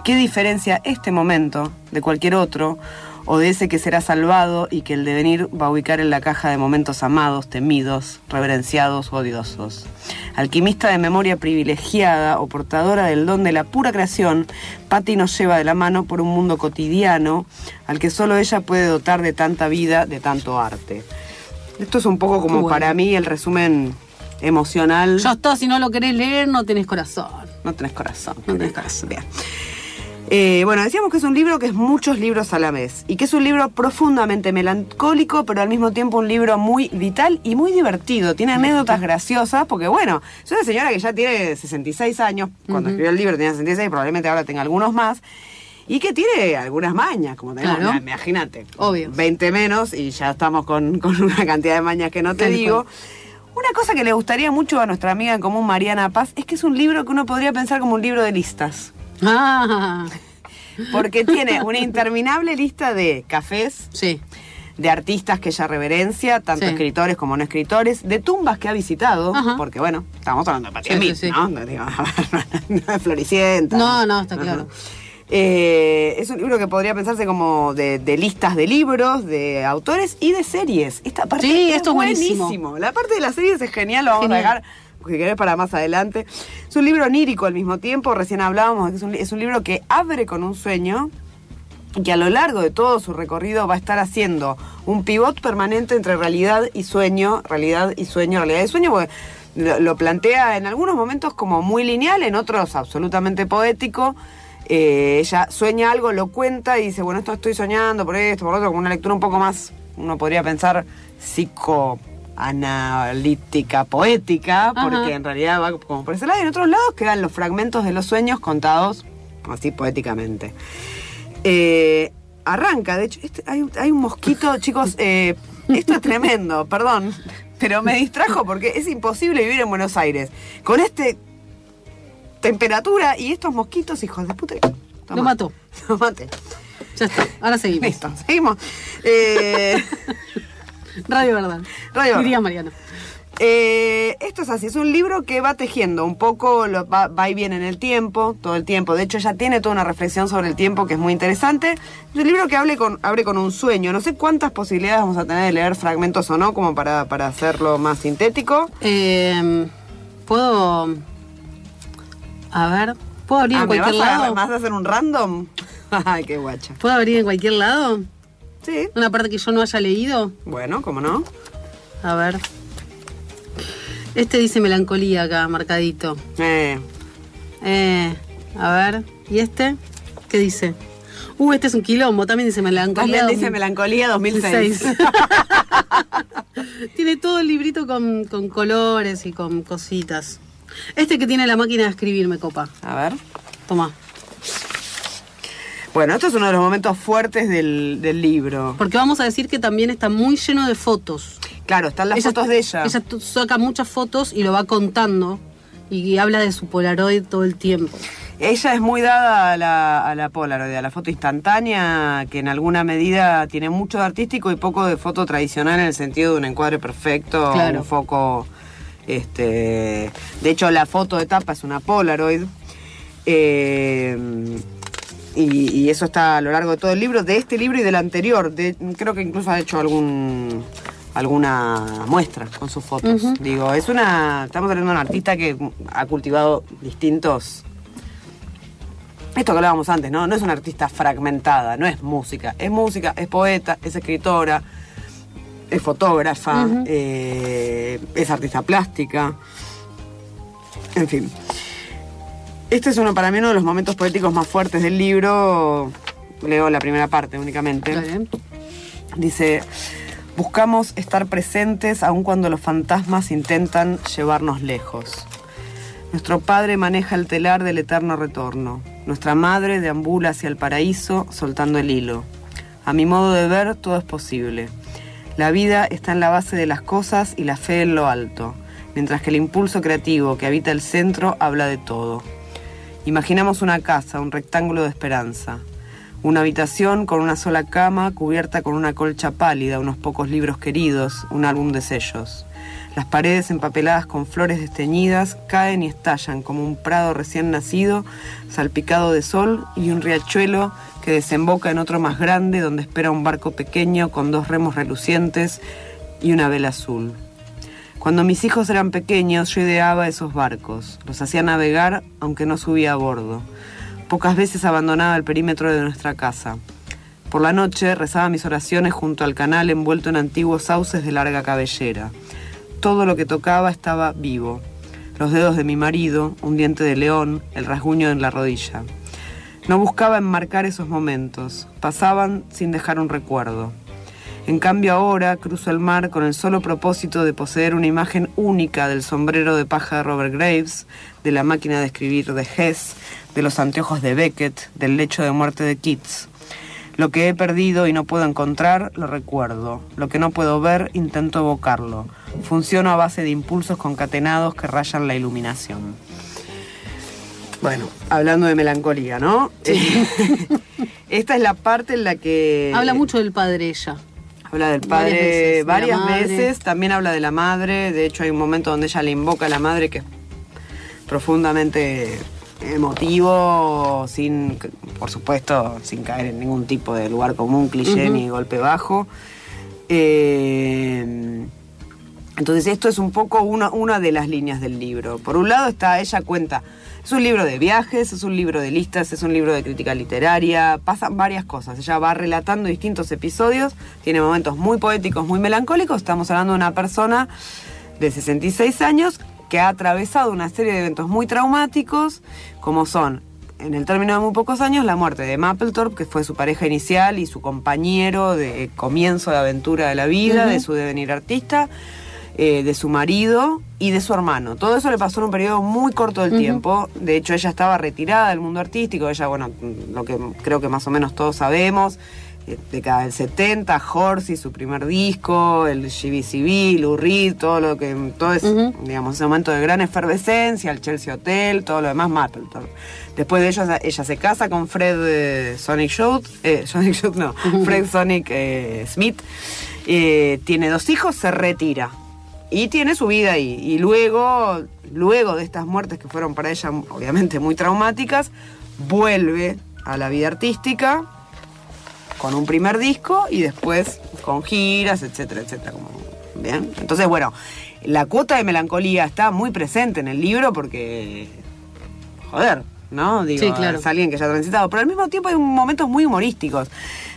[0.04, 2.78] ¿Qué diferencia este momento de cualquier otro
[3.24, 6.20] o de ese que será salvado y que el devenir va a ubicar en la
[6.20, 9.86] caja de momentos amados, temidos, reverenciados, odiosos.
[10.36, 14.46] Alquimista de memoria privilegiada o portadora del don de la pura creación,
[14.88, 17.46] Patti nos lleva de la mano por un mundo cotidiano
[17.86, 21.02] al que solo ella puede dotar de tanta vida, de tanto arte.
[21.78, 22.68] Esto es un poco como Bueno.
[22.68, 23.94] para mí el resumen
[24.42, 25.18] emocional.
[25.18, 27.26] Ya está, si no lo querés leer, no tenés corazón.
[27.64, 28.36] No tenés corazón.
[28.46, 29.08] No tenés corazón.
[29.08, 29.22] Bien.
[30.32, 33.16] Eh, bueno, decíamos que es un libro que es muchos libros a la vez y
[33.16, 37.56] que es un libro profundamente melancólico, pero al mismo tiempo un libro muy vital y
[37.56, 38.36] muy divertido.
[38.36, 43.10] Tiene anécdotas graciosas porque, bueno, es una señora que ya tiene 66 años, cuando escribió
[43.10, 45.20] el libro tenía 66, probablemente ahora tenga algunos más,
[45.88, 47.98] y que tiene algunas mañas, como tenemos, Claro.
[47.98, 49.10] imagínate, Obvio.
[49.10, 52.52] 20 menos y ya estamos con, con una cantidad de mañas que no te Tal
[52.52, 52.84] digo.
[52.84, 52.94] cual.
[53.60, 56.54] Una cosa que le gustaría mucho a nuestra amiga en común, Mariana Paz, es que
[56.54, 58.92] es un libro que uno podría pensar como un libro de listas.
[59.22, 60.06] Ah,
[60.92, 64.18] Porque tiene una interminable lista de cafés, sí.
[64.78, 66.72] de artistas que ella reverencia, tanto Sí.
[66.72, 69.56] escritores como no escritores, de tumbas que ha visitado, Ajá.
[69.58, 71.30] porque bueno, estamos hablando de Sí, sí, sí.
[71.30, 71.48] ¿no?
[72.70, 73.76] No, es Floricienta.
[73.76, 74.68] No, no, está claro.
[75.32, 80.16] Eh, es un libro que podría pensarse como de, de listas de libros, de autores
[80.18, 81.00] y de series.
[81.04, 82.78] Esta parte Sí, es esto es buenísimo.
[82.78, 84.38] La parte de las series es genial, lo vamos Genial.
[84.44, 84.62] a dejar
[85.06, 86.26] si querés para más adelante.
[86.68, 89.38] Es un libro onírico al mismo tiempo, recién hablábamos, de que es un, es un
[89.38, 91.10] libro que abre con un sueño
[91.94, 95.40] y que a lo largo de todo su recorrido va a estar haciendo un pivot
[95.40, 99.08] permanente entre realidad y sueño, realidad y sueño, realidad y sueño, porque
[99.54, 104.16] lo, lo plantea en algunos momentos como muy lineal, en otros absolutamente poético.
[104.72, 108.52] Eh, ella sueña algo, lo cuenta y dice, bueno, esto estoy soñando por esto, por
[108.52, 110.84] lo otro, como una lectura un poco más, uno podría pensar,
[111.18, 114.82] psicoanalítica, poética, Ajá.
[114.88, 117.84] porque en realidad va como por ese lado, y en otros lados quedan los fragmentos
[117.84, 119.04] de los sueños contados
[119.50, 120.52] así poéticamente.
[121.44, 122.12] Eh,
[122.44, 125.34] arranca, de hecho, este- hay, un- hay un mosquito, chicos, eh,
[125.68, 127.12] esto es tremendo, perdón,
[127.58, 130.30] pero me distrajo porque es imposible vivir en Buenos Aires
[130.64, 131.18] con este
[132.40, 134.54] temperatura y estos mosquitos, hijos de puta.
[134.60, 135.16] Toma.
[135.16, 135.52] Lo mató.
[135.88, 136.28] Lo maté.
[136.96, 137.26] Ya está.
[137.40, 137.86] Ahora seguimos.
[137.86, 138.56] Listo, seguimos.
[139.04, 139.82] Eh,
[141.08, 141.60] Radio Verdad.
[141.92, 142.18] Radio Verdad.
[142.20, 142.72] Diría Mariana.
[143.42, 147.30] Eh, esto es así, es un libro que va tejiendo un poco, lo, va, va
[147.30, 148.94] y viene en el tiempo, todo el tiempo.
[148.94, 151.72] De hecho, ya tiene toda una reflexión sobre el tiempo que es muy interesante.
[151.72, 153.94] Es un libro que hable con, abre con un sueño.
[153.94, 157.28] No sé cuántas posibilidades vamos a tener de leer fragmentos o no, como para, para
[157.28, 158.68] hacerlo más sintético.
[158.82, 159.66] Eh,
[160.26, 160.88] ¿Puedo.
[162.52, 162.96] A ver.
[163.26, 164.34] ¿Puedo abrir Ah, en ¿me vas cualquier a, lado?
[164.34, 165.46] ¿Vas a hacer un random?
[166.04, 166.74] Ay, qué guacha.
[166.74, 168.00] ¿Puedo abrir en cualquier lado?
[168.62, 170.32] Sí, ¿Una parte que yo no haya leído?
[170.44, 171.24] bueno, ¿cómo no?
[172.02, 172.38] A ver.
[174.14, 176.16] Este dice melancolía acá, marcadito.
[176.38, 176.78] Eh,
[177.62, 178.14] Eh,
[178.58, 179.04] a ver.
[179.30, 179.76] ¿Y este?
[180.28, 180.74] ¿Qué dice?
[181.38, 182.26] Uh, este es un quilombo.
[182.26, 183.18] También dice melancolía.
[183.20, 184.82] también dice Melancolía 2006.
[184.82, 184.96] 2006.
[186.96, 190.40] tiene todo el librito con, con colores y con cositas.
[190.96, 192.68] Este que tiene la máquina de escribir me copa.
[192.82, 193.12] a ver.
[193.68, 193.92] Toma.
[195.92, 198.76] Bueno, esto es uno de los momentos fuertes del, del libro.
[198.78, 201.38] Porque vamos a decir que también está muy lleno de fotos.
[201.66, 202.84] Claro, están las fotos de ella.
[202.84, 205.40] Ella saca muchas fotos y lo va contando.
[205.90, 207.96] Y habla de su Polaroid todo el tiempo.
[208.38, 212.46] Ella es muy dada a la, a la Polaroid, a la foto instantánea, que en
[212.48, 216.38] alguna medida tiene mucho de artístico y poco de foto tradicional en el sentido de
[216.38, 217.80] un encuadre perfecto, Claro.
[217.80, 218.46] un foco.
[219.06, 220.10] Este,
[220.42, 222.42] de hecho, la foto de tapa es una Polaroid.
[223.26, 224.16] eh,
[225.36, 227.82] y, y eso está a lo largo de todo el libro, de este libro y
[227.82, 228.52] del anterior.
[228.52, 230.64] De- creo que incluso ha hecho algún
[231.14, 233.22] alguna muestra con sus fotos.
[233.40, 234.44] Digo, es una.
[234.46, 235.56] Estamos hablando de una artista que
[235.92, 237.64] ha cultivado distintos.
[239.36, 240.26] Esto que hablábamos antes, ¿no?
[240.26, 242.56] No es una artista fragmentada, no es música.
[242.58, 244.62] Es música, es poeta, es escritora,
[245.70, 249.34] es fotógrafa, eh, es artista plástica.
[250.94, 251.30] En fin.
[252.70, 255.90] Este es uno para mí uno de los momentos poéticos más fuertes del libro.
[256.42, 258.26] Leo la primera parte únicamente.
[259.16, 259.62] Dice,
[260.36, 265.26] buscamos estar presentes aun cuando los fantasmas intentan llevarnos lejos.
[266.12, 268.82] Nuestro Padre maneja el telar del eterno retorno.
[269.06, 272.24] Nuestra Madre deambula hacia el paraíso soltando el hilo.
[272.84, 274.68] A mi modo de ver, todo es posible.
[275.40, 278.54] La vida está en la base de las cosas y la fe en lo alto,
[278.94, 282.22] mientras que el impulso creativo que habita el centro habla de todo.
[283.06, 285.60] Imaginamos una casa, un rectángulo de esperanza.
[286.22, 291.26] Una habitación con una sola cama, cubierta con una colcha pálida, unos pocos libros queridos,
[291.30, 292.44] un álbum de sellos.
[292.94, 298.04] Las paredes empapeladas con flores desteñidas caen y estallan como un prado recién nacido,
[298.50, 303.24] salpicado de sol y un riachuelo que desemboca en otro más grande donde espera un
[303.24, 305.60] barco pequeño con dos remos relucientes
[306.22, 307.12] y una vela azul.
[307.98, 312.92] Cuando mis hijos eran pequeños yo ideaba esos barcos, los hacía navegar aunque no subía
[312.92, 313.42] a bordo.
[314.08, 316.56] Pocas veces abandonaba el perímetro de nuestra casa.
[317.30, 321.42] Por la noche rezaba mis oraciones junto al canal envuelto en antiguos sauces de larga
[321.42, 322.10] cabellera.
[322.80, 324.60] Todo lo que tocaba estaba vivo.
[325.18, 328.82] Los dedos de mi marido, un diente de león, el rasguño en la rodilla.
[329.70, 333.70] No buscaba enmarcar esos momentos, pasaban sin dejar un recuerdo.
[334.48, 338.88] En cambio ahora cruzo el mar con el solo propósito de poseer una imagen única
[338.88, 340.88] del sombrero de paja de Robert Graves,
[341.22, 342.96] de la máquina de escribir de Hess,
[343.36, 346.28] de los anteojos de Beckett, del lecho de muerte de Keats.
[346.96, 349.82] Lo que he perdido y no puedo encontrar, lo recuerdo.
[349.94, 352.08] Lo que no puedo ver, intento evocarlo.
[352.42, 355.94] Funciono a base de impulsos concatenados que rayan la iluminación.
[357.62, 359.50] Bueno, hablando de melancolía, ¿no?
[361.10, 362.72] Esta es la parte en la que...
[362.74, 363.96] Habla mucho del padre ella.
[364.50, 368.06] Habla del Varias padre veces, de la varias veces, también habla de la madre, de
[368.06, 370.04] hecho hay un momento donde ella le invoca a la madre que es
[371.06, 372.18] profundamente
[372.60, 374.58] emotivo, sin,
[374.98, 378.12] por supuesto, sin caer en ningún tipo de lugar común, cliché Ujú.
[378.12, 379.06] ni golpe bajo.
[379.88, 381.46] Eh,
[382.36, 385.18] entonces esto es un poco una, una de las líneas del libro.
[385.18, 386.62] Por un lado está, ella cuenta,
[387.02, 389.94] es un libro de viajes, es un libro de listas, es un libro de crítica
[389.94, 391.78] literaria, pasan varias cosas.
[391.78, 395.98] Ella va relatando distintos episodios, tiene momentos muy poéticos, muy melancólicos.
[395.98, 397.28] Estamos hablando de una persona
[397.98, 402.22] de 66 años que ha atravesado una serie de eventos muy traumáticos,
[402.60, 403.22] como son,
[403.58, 406.66] en el término de muy pocos años, la muerte de Mapplethorpe, que fue su pareja
[406.66, 411.68] inicial y su compañero de comienzo de aventura de la vida, de su devenir artista,
[412.42, 414.56] eh, de su marido y de su hermano.
[414.56, 416.88] Todo eso le pasó en un periodo muy corto del tiempo.
[416.94, 419.10] De hecho, ella estaba retirada del mundo artístico.
[419.10, 419.50] Ella, bueno,
[419.92, 421.98] lo que creo que más o menos todos sabemos,
[422.46, 427.94] eh, década del 70, Horsey, su primer disco, el GBCB, Lou Reed, todo lo que,
[428.16, 428.72] todo es, Ujú.
[428.86, 432.70] digamos, ese momento de gran efervescencia, el Chelsea Hotel, todo lo demás, Mapplethorpe.
[433.18, 437.34] Después de ello, ella se casa con Fred eh, Sonic Shoot, eh, Sonic Shoot no,
[437.66, 438.32] Fred Sonic
[438.86, 439.20] Smith,
[439.84, 441.90] tiene dos hijos, se retira.
[442.50, 443.60] Y tiene su vida ahí.
[443.62, 448.30] Y luego, luego de estas muertes que fueron para ella obviamente muy traumáticas,
[448.88, 451.04] vuelve a la vida artística
[452.18, 455.72] con un primer disco y después con giras, etcétera, etcétera.
[456.34, 456.72] ¿bien?
[456.78, 457.32] Entonces, bueno,
[457.82, 461.28] la cuota de melancolía está muy presente en el libro porque,
[462.30, 463.24] joder, ¿no?
[463.24, 463.78] Digo, Sí, claro.
[463.78, 464.68] es alguien que ya ha transitado.
[464.70, 466.68] Pero al mismo tiempo hay momentos muy humorísticos.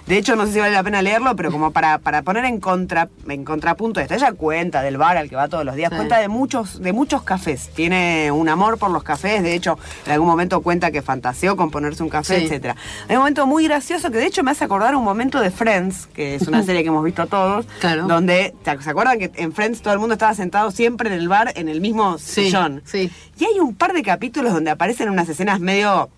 [0.05, 2.59] De hecho, no sé si vale la pena leerlo, pero como para, para poner en
[2.59, 5.95] contra en contrapunto esto, ella cuenta del bar al que va todos los días, Sí.
[5.95, 7.69] cuenta de muchos, de muchos cafés.
[7.73, 11.71] Tiene un amor por los cafés, de hecho, en algún momento cuenta que fantaseó con
[11.71, 12.43] ponerse un café, Sí.
[12.45, 12.75] etcétera.
[13.07, 16.07] Hay un momento muy gracioso que de hecho me hace acordar un momento de Friends,
[16.07, 18.05] que es una serie que hemos visto todos, Claro.
[18.05, 21.53] donde, ¿se acuerdan que en Friends todo el mundo estaba sentado siempre en el bar
[21.55, 22.81] en el mismo sillón?
[22.83, 23.09] sí.
[23.36, 26.10] Y hay un par de capítulos donde aparecen unas escenas medio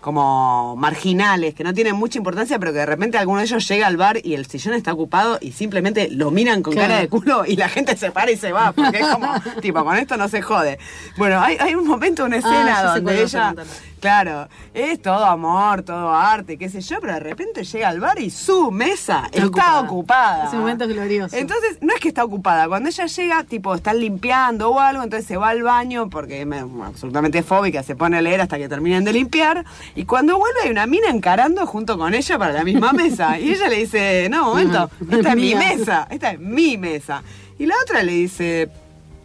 [0.00, 3.86] como marginales, que no tienen mucha importancia, pero que de repente alguno de ellos llega
[3.86, 6.88] al bar y el sillón está ocupado y simplemente lo miran con Claro.
[6.88, 9.84] cara de culo y la gente se para y se va, porque es como, tipo,
[9.84, 10.78] con esto no se jode.
[11.16, 13.54] Bueno, hay, hay un momento, una Ah, escena donde ella.
[14.02, 18.18] Claro, es todo amor, todo arte, qué sé yo, pero de repente llega al bar
[18.20, 19.80] y su mesa está, ocupada.
[19.80, 20.44] ocupada.
[20.48, 21.36] Ese momento es glorioso.
[21.36, 22.66] Entonces, no es que está ocupada.
[22.68, 26.46] Cuando ella llega, tipo, están limpiando o algo, entonces se va al baño porque es
[26.46, 29.64] me- absolutamente fóbica, se pone a leer hasta que terminen de limpiar.
[29.94, 33.38] Y cuando vuelve hay una mina encarando junto con ella para la misma mesa.
[33.38, 37.22] Y ella le dice, no, momento, No, esta es mi mesa, esta es mi mesa.
[37.58, 38.68] Y la otra le dice,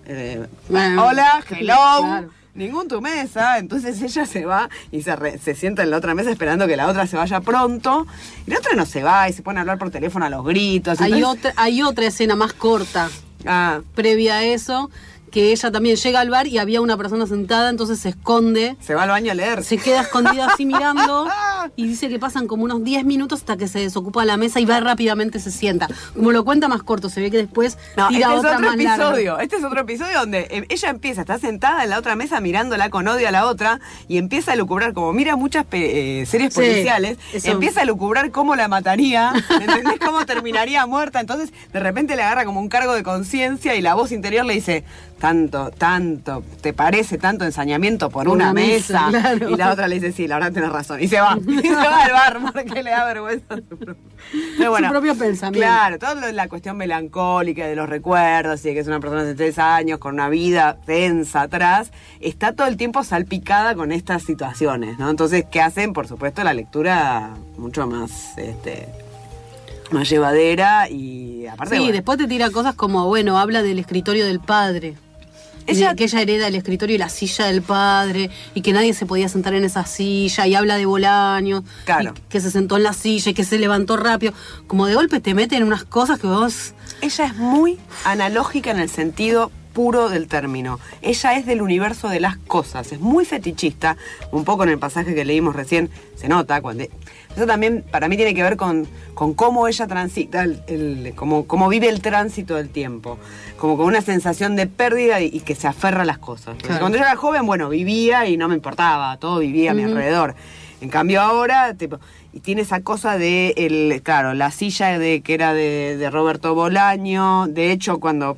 [0.05, 1.73] eh, Bueno, hola, hello.
[1.99, 2.29] claro.
[2.57, 6.15] Ningún tu mesa, entonces ella se va y se, re- se sienta en la otra
[6.15, 8.07] mesa esperando que la otra se vaya pronto.
[8.45, 10.43] Y la otra no se va y se pone a hablar por teléfono a los
[10.43, 10.99] gritos.
[10.99, 13.09] Hay otra, hay otra escena más corta
[13.45, 14.89] Ah, previa a eso,
[15.37, 18.95] que ella también llega al bar y había una persona sentada, entonces se esconde, se
[18.95, 19.63] va al baño a leer.
[19.63, 21.27] se queda escondida así mirando
[21.75, 24.65] y dice que pasan como unos 10 minutos hasta que se desocupa la mesa y
[24.65, 25.87] va rápidamente se sienta.
[26.15, 28.67] Como lo cuenta más corto, se ve que después No, tira este es otra otro
[28.67, 28.95] más larga.
[28.95, 29.39] episodio.
[29.39, 32.89] Este es otro episodio donde eh, ella empieza, está sentada en la otra mesa mirándola
[32.89, 37.19] con odio a la otra y empieza a lucubrar, como mira muchas eh, series policiales,
[37.43, 39.99] empieza a lucubrar cómo la mataría, ¿entendés?
[40.03, 41.19] Cómo terminaría muerta.
[41.19, 44.55] Entonces, de repente le agarra como un cargo de conciencia y la voz interior le
[44.55, 44.83] dice,
[45.19, 49.21] tanto, tanto, ¿te parece tanto ensañamiento por una, una mesa, mesa?
[49.21, 49.49] claro.
[49.49, 51.01] Y la otra le dice, sí, la verdad tenés razón.
[51.01, 51.37] Y se va.
[51.61, 53.55] se va al bar porque le da vergüenza.
[54.57, 55.67] Pero Su propio pensamiento.
[55.67, 59.35] Claro, toda la cuestión melancólica de los recuerdos y de que es una persona de
[59.35, 64.99] tres años con una vida densa atrás, está todo el tiempo salpicada con estas situaciones,
[64.99, 65.09] ¿no?
[65.09, 65.93] Entonces, ¿qué hacen?
[65.93, 68.87] Por supuesto, la lectura mucho más, este,
[69.91, 71.75] más llevadera y aparte.
[71.75, 74.95] Sí, bueno, después te tira cosas como, bueno, habla del escritorio del padre.
[75.67, 79.05] Ella- que ella hereda el escritorio y la silla del padre, y que nadie se
[79.05, 82.13] podía sentar en esa silla, y habla de Bolaño, Claro.
[82.17, 84.33] y que se sentó en la silla y que se levantó rápido.
[84.67, 86.73] Como de golpe te meten unas cosas que vos.
[87.01, 90.79] Ella es muy analógica en el sentido puro del término.
[91.03, 93.95] Ella es del universo de las cosas, es muy fetichista,
[94.31, 96.85] un poco en el pasaje que leímos recién se nota cuando
[97.37, 101.45] eso también para mí tiene que ver con, con cómo ella transita, el, el- cómo,
[101.47, 103.17] cómo vive el tránsito del tiempo,
[103.57, 106.57] como con una sensación de pérdida y, y que se aferra a las cosas.
[106.61, 106.79] Claro.
[106.81, 110.35] Cuando yo era joven, bueno, vivía y no me importaba, todo vivía a mi alrededor.
[110.81, 111.99] En cambio ahora, tipo,
[112.33, 116.53] y tiene esa cosa de, el, claro, la silla de que era de, de Roberto
[116.53, 117.47] Bolaño.
[117.47, 118.37] De hecho, cuando,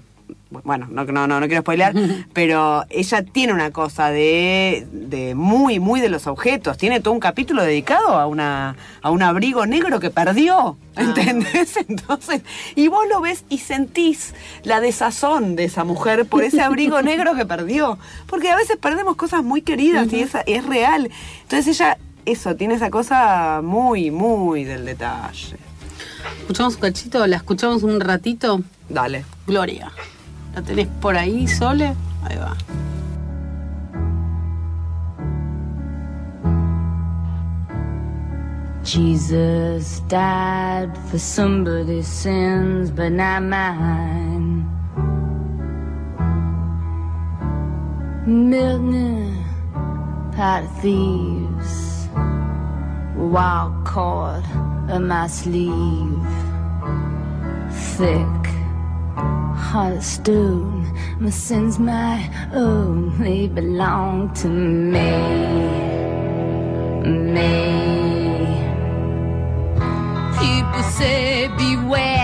[0.49, 1.93] bueno, no, no, no, no quiero spoilear,
[2.33, 6.77] pero ella tiene una cosa de, de muy, muy de los objetos.
[6.77, 10.77] Tiene todo un capítulo dedicado a una, a un abrigo negro que perdió.
[10.95, 11.77] ¿Entendés?
[11.87, 12.41] Entonces,
[12.75, 14.33] y vos lo ves y sentís
[14.63, 17.97] la desazón de esa mujer por ese abrigo negro que perdió.
[18.25, 21.09] Porque a veces perdemos cosas muy queridas y esa, es real.
[21.43, 25.57] Entonces ella, eso, tiene esa cosa muy, muy del detalle.
[26.41, 28.61] Escuchamos un cachito, la escuchamos un ratito.
[28.89, 29.23] Dale.
[29.45, 29.91] Gloria.
[30.59, 31.95] ¿La tenés por ahí, Sole?
[32.21, 32.53] Ahí va.
[38.83, 44.65] Jesus died for somebody's sins, but not mine.
[48.27, 49.41] Milton,
[50.35, 52.09] pot of thieves,
[53.15, 54.43] wild cord
[54.93, 56.19] in my sleeve,
[57.95, 58.38] thick,
[59.59, 60.85] heart of stone.
[61.19, 62.17] My sins, my
[62.53, 65.11] own, they belong to me,
[67.35, 67.59] me.
[70.39, 72.18] People say beware,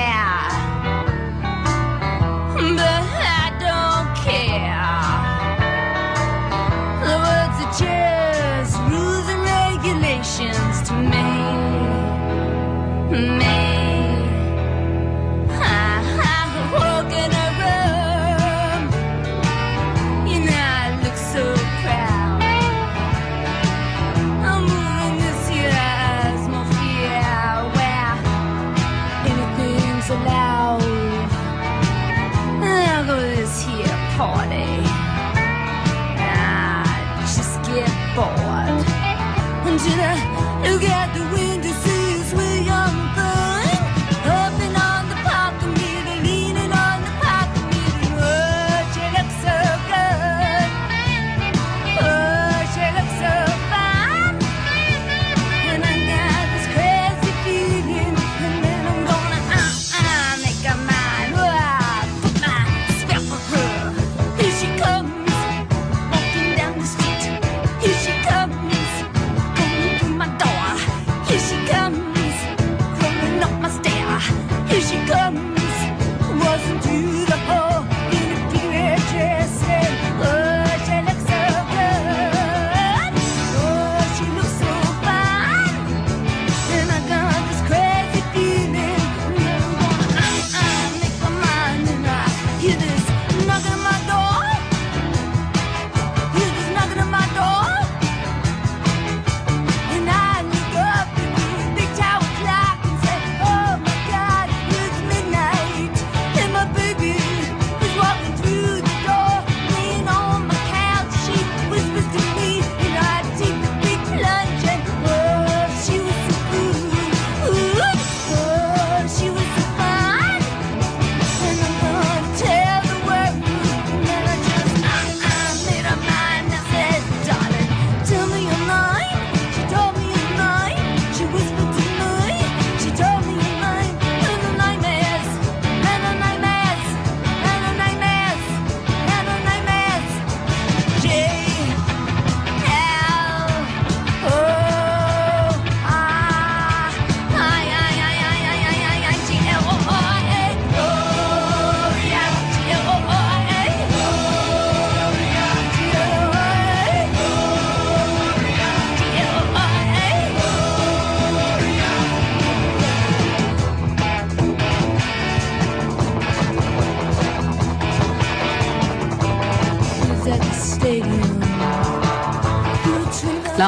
[39.96, 41.95] You get the wind to see.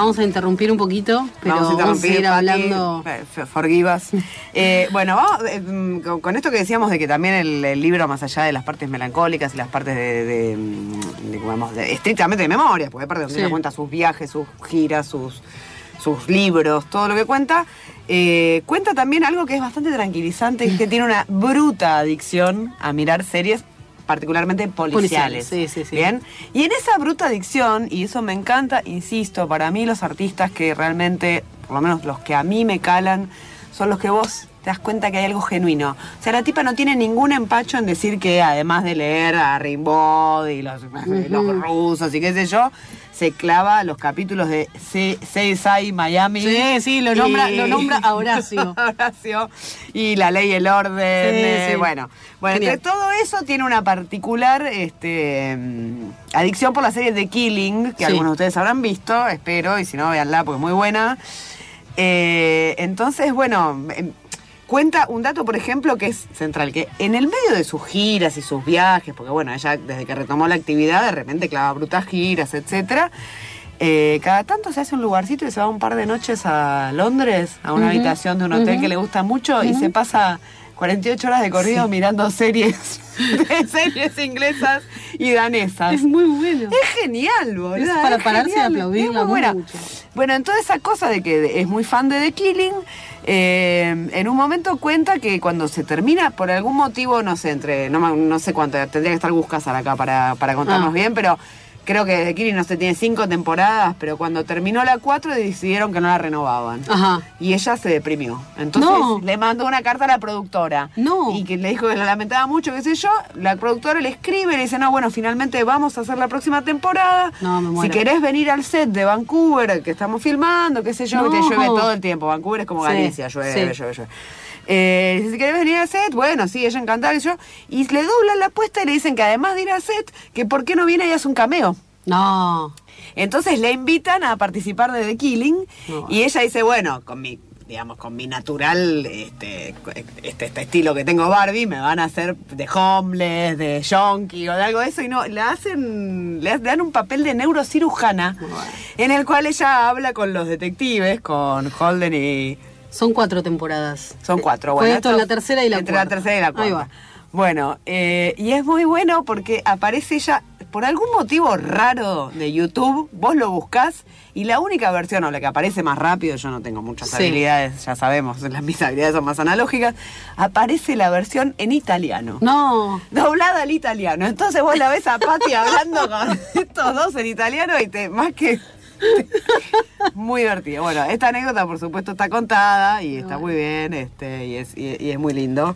[0.07, 3.03] Vamos a interrumpir un poquito, pero vamos a, interrumpir, ir Pati, hablando.
[3.05, 4.03] f- forgive us.
[4.59, 8.43] Eh, bueno, vamos, con, esto que decíamos de que también el, el libro, más allá
[8.43, 10.99] de las partes melancólicas y las partes de, de, mm,
[11.31, 13.41] de, digamos, de- estrictamente de memoria, porque aparte donde Sí.
[13.41, 15.43] ella cuenta sus viajes, sus giras, sus,
[16.01, 17.65] sus libros, todo lo que cuenta,
[18.07, 22.93] eh, cuenta también algo que es bastante tranquilizante, es que tiene una bruta adicción a
[22.93, 23.63] mirar series
[24.07, 25.45] particularmente policiales.
[25.45, 25.95] Policiales, sí, sí, sí.
[25.97, 26.21] Bien.
[26.53, 30.73] Y en esa bruta adicción, y eso me encanta, insisto, para mí los artistas que
[30.73, 33.29] realmente, por lo menos los que a mí me calan,
[33.71, 35.91] son los que vos te das cuenta que hay algo genuino.
[35.91, 39.57] O sea, la tipa no tiene ningún empacho en decir que además de leer a
[39.59, 40.81] Rimbaud y los,
[41.29, 42.69] los rusos y qué sé yo,
[43.13, 46.41] se clava los capítulos de CSI Miami.
[46.41, 48.75] Sí, sí, lo nombra- lo nombra a Horacio.
[48.77, 49.49] Horacio.
[49.93, 51.33] Y la ley y el orden.
[51.33, 51.77] Sí, eh, sí.
[51.77, 52.09] Bueno,
[52.41, 52.73] bueno Genial.
[52.73, 57.99] entre todo eso tiene una particular este, mm, adicción por la serie The Killing, que
[57.99, 58.03] Sí.
[58.03, 61.17] algunos de ustedes habrán visto, espero, y si no, véanla porque es muy buena.
[61.99, 64.11] Eh, entonces, bueno, em,
[64.67, 68.37] cuenta un dato, por ejemplo, que es central, que en el medio de sus giras
[68.37, 72.05] y sus viajes, porque bueno, ella desde que retomó la actividad, de repente clava brutas
[72.05, 73.09] giras, etcétera.
[73.79, 76.91] eh, cada tanto se hace un lugarcito y se va un par de noches a
[76.93, 80.39] Londres, a una habitación de un hotel que le gusta mucho y se pasa
[80.77, 82.99] 48 horas de corrido mirando series,
[83.71, 84.83] series inglesas
[85.17, 85.93] y danesas.
[85.93, 86.69] Es muy bueno.
[86.71, 87.75] Es genial, boludo.
[87.83, 89.65] Es para pararse y aplaudirla mucho.
[90.13, 92.73] Bueno, en toda esa cosa de que es muy fan de The Killing,
[93.25, 97.89] eh, en un momento cuenta que cuando se termina, por algún motivo, no sé, entre,
[97.89, 100.93] no, no sé cuánto, tendría que estar Gus Casar acá para, para contarnos Ah.
[100.93, 101.37] bien, pero
[101.87, 105.93] creo que The Killing, no sé, tiene cinco temporadas, pero cuando terminó la cuatro decidieron
[105.93, 106.81] que no la renovaban.
[106.89, 107.21] Ajá.
[107.39, 108.41] Y ella se deprimió.
[108.57, 109.19] Entonces No.
[109.23, 110.89] le mandó una carta a la productora.
[110.97, 111.31] No.
[111.33, 113.09] Y que le dijo que lo lamentaba mucho, qué sé yo.
[113.35, 116.61] La productora le escribe y le dice, no, bueno, finalmente vamos a hacer la próxima
[116.61, 117.31] temporada.
[117.41, 117.93] No, me si muero.
[117.93, 121.29] querés venir al set de Vancouver, que estamos filmando, qué sé yo, No.
[121.31, 122.27] que te llueve todo el tiempo.
[122.27, 123.59] Vancouver es como Sí, Galicia, llueve, sí.
[123.79, 124.07] llueve, llueve.
[124.67, 127.37] Eh, si querés venir al set, bueno, sí, ella encantada, sé yo.
[127.69, 130.45] Y le doblan la apuesta y le dicen que además de ir al set, que
[130.45, 131.75] por qué no viene y hace un cameo.
[132.05, 132.73] No.
[133.15, 136.07] Entonces le invitan a participar de The Killing No.
[136.09, 139.75] y ella dice, bueno, con mi digamos, con mi natural este,
[140.23, 144.55] este, este estilo que tengo Barbie, me van a hacer de homeless, de junkie o
[144.55, 148.37] de algo de eso, y no, le hacen, le dan un papel de neurocirujana,
[148.97, 152.57] en el cual ella habla con los detectives, con Holden y...
[152.89, 154.15] Son cuatro temporadas.
[154.23, 154.95] Son cuatro, Fue bueno.
[154.95, 156.15] esto en la tercera y la entre cuarta.
[156.15, 156.75] la tercera y la Ahí cuarta.
[156.75, 156.87] va.
[157.33, 163.09] Bueno, eh, y es muy bueno porque aparece ella, por algún motivo raro de YouTube,
[163.11, 166.61] vos lo buscás y la única versión o la que aparece más rápido, yo no
[166.61, 167.15] tengo muchas Sí.
[167.17, 169.93] habilidades, ya sabemos, las mis habilidades son más analógicas,
[170.37, 172.37] aparece la versión en italiano.
[172.41, 173.01] No.
[173.11, 174.25] Doblada al italiano.
[174.25, 178.33] Entonces vos la ves a Patti hablando con estos dos en italiano y te, más
[178.33, 178.59] que
[180.13, 180.83] muy divertido.
[180.83, 184.97] Bueno, esta anécdota por supuesto está contada y está muy bien, este, y es, y,
[185.03, 185.75] y es muy lindo.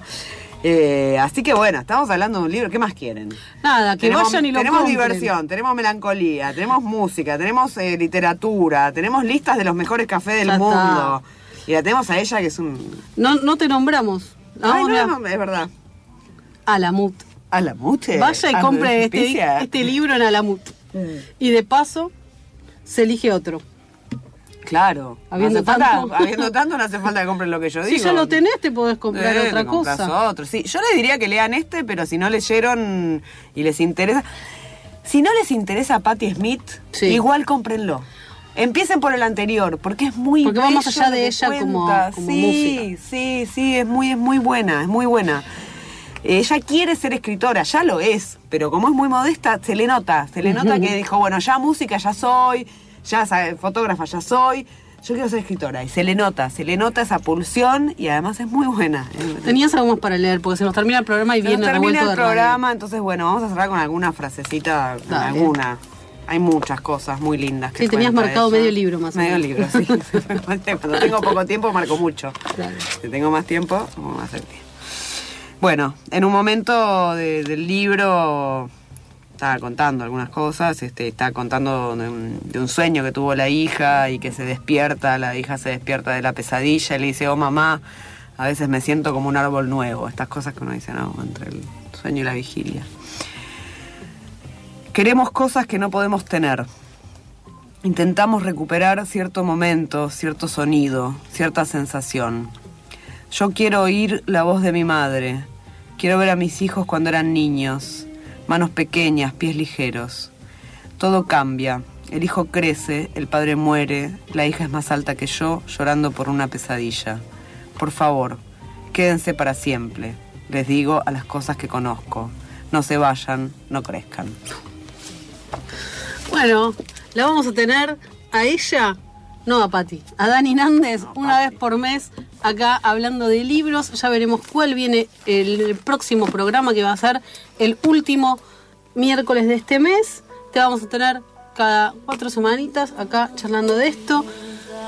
[0.63, 2.69] Eh, así que bueno, estamos hablando de un libro.
[2.69, 3.33] ¿Qué más quieren?
[3.63, 4.97] Nada, que tenemos, vayan y lo Tenemos compren.
[4.99, 10.47] diversión, tenemos melancolía, tenemos música, tenemos eh, literatura, tenemos listas de los mejores cafés del
[10.47, 10.63] Ya está.
[10.65, 11.23] mundo.
[11.67, 13.01] Y la tenemos a ella que es un...
[13.15, 14.35] No, no te nombramos.
[14.61, 15.69] Ay, Ahora, no, no, es verdad.
[16.65, 17.15] Alamut.
[17.49, 18.17] A la mute.
[18.17, 20.61] Vaya y Ah, compre este, este libro en Alamut.
[21.39, 22.11] Y de paso,
[22.91, 23.61] se elige otro.
[24.65, 25.17] Claro.
[25.29, 26.15] Habiendo no hace falta- tanto.
[26.15, 27.97] habiendo tanto no hace falta que compren lo que yo digo.
[27.97, 30.29] Si ya lo tenés, te podés comprar Eh, otra te compras cosa.
[30.29, 30.45] otro.
[30.45, 33.21] Sí, yo les diría que lean este, pero si no leyeron
[33.55, 34.23] y les interesa.
[35.03, 36.61] Si no les interesa Patti Smith,
[36.91, 37.07] Sí.
[37.07, 38.01] igual cómprenlo.
[38.55, 41.85] Empiecen por el anterior, porque es muy Porque va más bello allá de ella como-
[41.85, 42.11] cuenta.
[42.13, 43.03] como sí, música.
[43.09, 45.43] Sí, sí, es muy, es muy buena, es muy buena.
[46.23, 50.27] Ella quiere ser escritora, ya lo es, pero como es muy modesta, se le nota,
[50.31, 52.67] se le nota que dijo, bueno, ya música ya soy,
[53.05, 53.25] ya
[53.59, 54.67] fotógrafa ya soy,
[55.03, 55.83] yo quiero ser escritora.
[55.83, 59.09] Y se le nota, se le nota esa pulsión y además es muy buena.
[59.43, 61.71] Tenías algo más para leer, porque se nos termina el programa y Se viene nos
[61.71, 62.15] termina el radio.
[62.23, 65.79] programa, entonces bueno, vamos a cerrar con alguna frasecita, con alguna.
[66.27, 69.47] Hay muchas cosas muy lindas que Sí, tenías marcado medio libro más o Medio menos.
[69.47, 70.21] libro, sí.
[70.77, 72.31] Cuando tengo poco tiempo marco mucho.
[72.55, 72.75] Claro.
[73.01, 74.61] Si tengo más tiempo, vamos a hacer bien.
[75.61, 78.69] Bueno, en un momento de- del libro
[79.33, 83.47] estaba contando algunas cosas, este, estaba contando de un, de un sueño que tuvo la
[83.49, 87.27] hija y que se despierta, la hija se despierta de la pesadilla y le dice,
[87.27, 87.81] oh mamá,
[88.37, 91.49] a veces me siento como un árbol nuevo, estas cosas que uno dice, no, entre
[91.49, 91.61] el
[91.99, 92.83] sueño y la vigilia.
[94.93, 96.65] Queremos cosas que no podemos tener.
[97.83, 102.49] Intentamos recuperar cierto momento, cierto sonido, cierta sensación.
[103.31, 105.45] Yo quiero oír la voz de mi madre.
[106.01, 108.07] Quiero ver a mis hijos cuando eran niños.
[108.47, 110.31] Manos pequeñas, pies ligeros.
[110.97, 111.83] Todo cambia.
[112.09, 116.27] El hijo crece, el padre muere, la hija es más alta que yo, llorando por
[116.27, 117.19] una pesadilla.
[117.77, 118.39] Por favor,
[118.93, 120.15] quédense para siempre.
[120.49, 122.31] Les digo a las cosas que conozco.
[122.71, 124.25] No se vayan, no crezcan.
[126.31, 126.73] Bueno,
[127.13, 127.99] la vamos a tener
[128.31, 128.97] a ella,
[129.45, 132.11] no a Patti, a Dani Nández, una vez por mes,
[132.41, 133.91] acá hablando de libros.
[133.93, 137.21] Ya veremos cuál viene el próximo programa que va a ser
[137.59, 138.39] el último
[138.95, 140.23] miércoles de este mes.
[140.51, 141.21] Te vamos a tener
[141.55, 144.25] cada cuatro semanitas acá charlando de esto.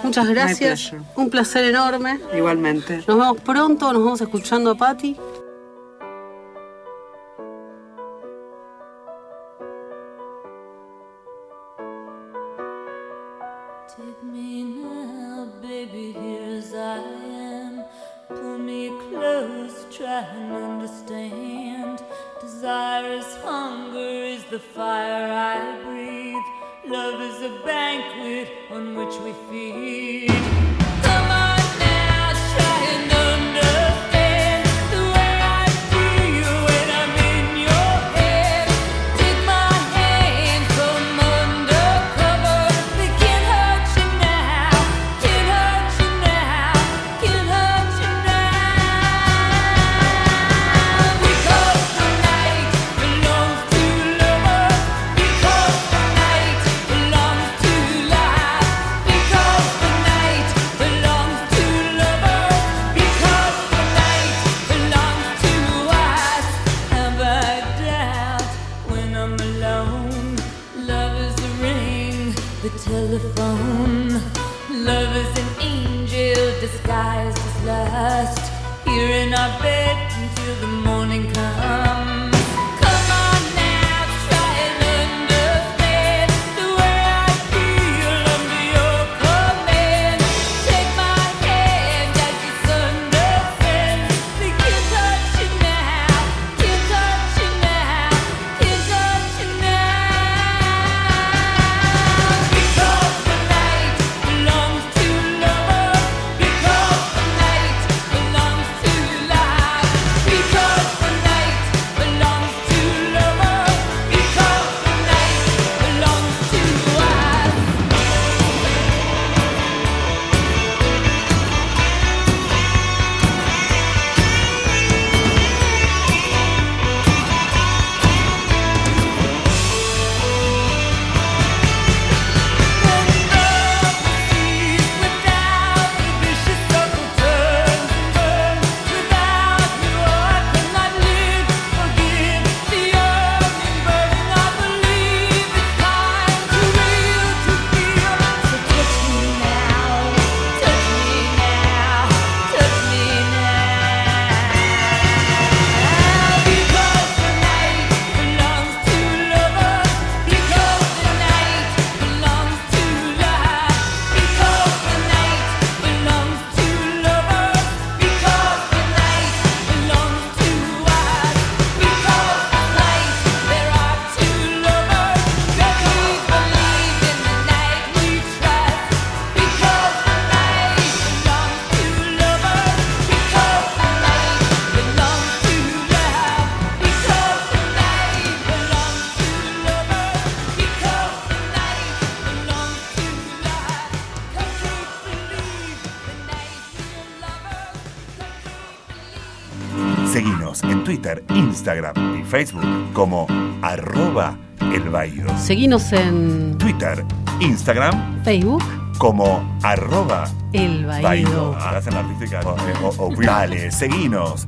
[0.04, 0.92] Muchas gracias.
[1.16, 2.20] Un placer enorme.
[2.36, 2.98] Igualmente.
[3.08, 5.16] Nos vemos pronto, nos vamos escuchando a Patti.
[24.54, 26.46] The fire I breathe.
[26.86, 30.33] Love is a banquet on which we feed.
[201.64, 203.26] Instagram y Facebook como
[203.62, 204.38] arroba
[204.74, 205.30] el Baído.
[205.38, 207.06] Seguinos en Twitter,
[207.40, 208.62] Instagram Facebook,
[208.98, 211.56] como arroba El Baído.
[211.58, 212.42] Hacen la artística.
[212.42, 214.46] O- o- o- Dale, seguinos.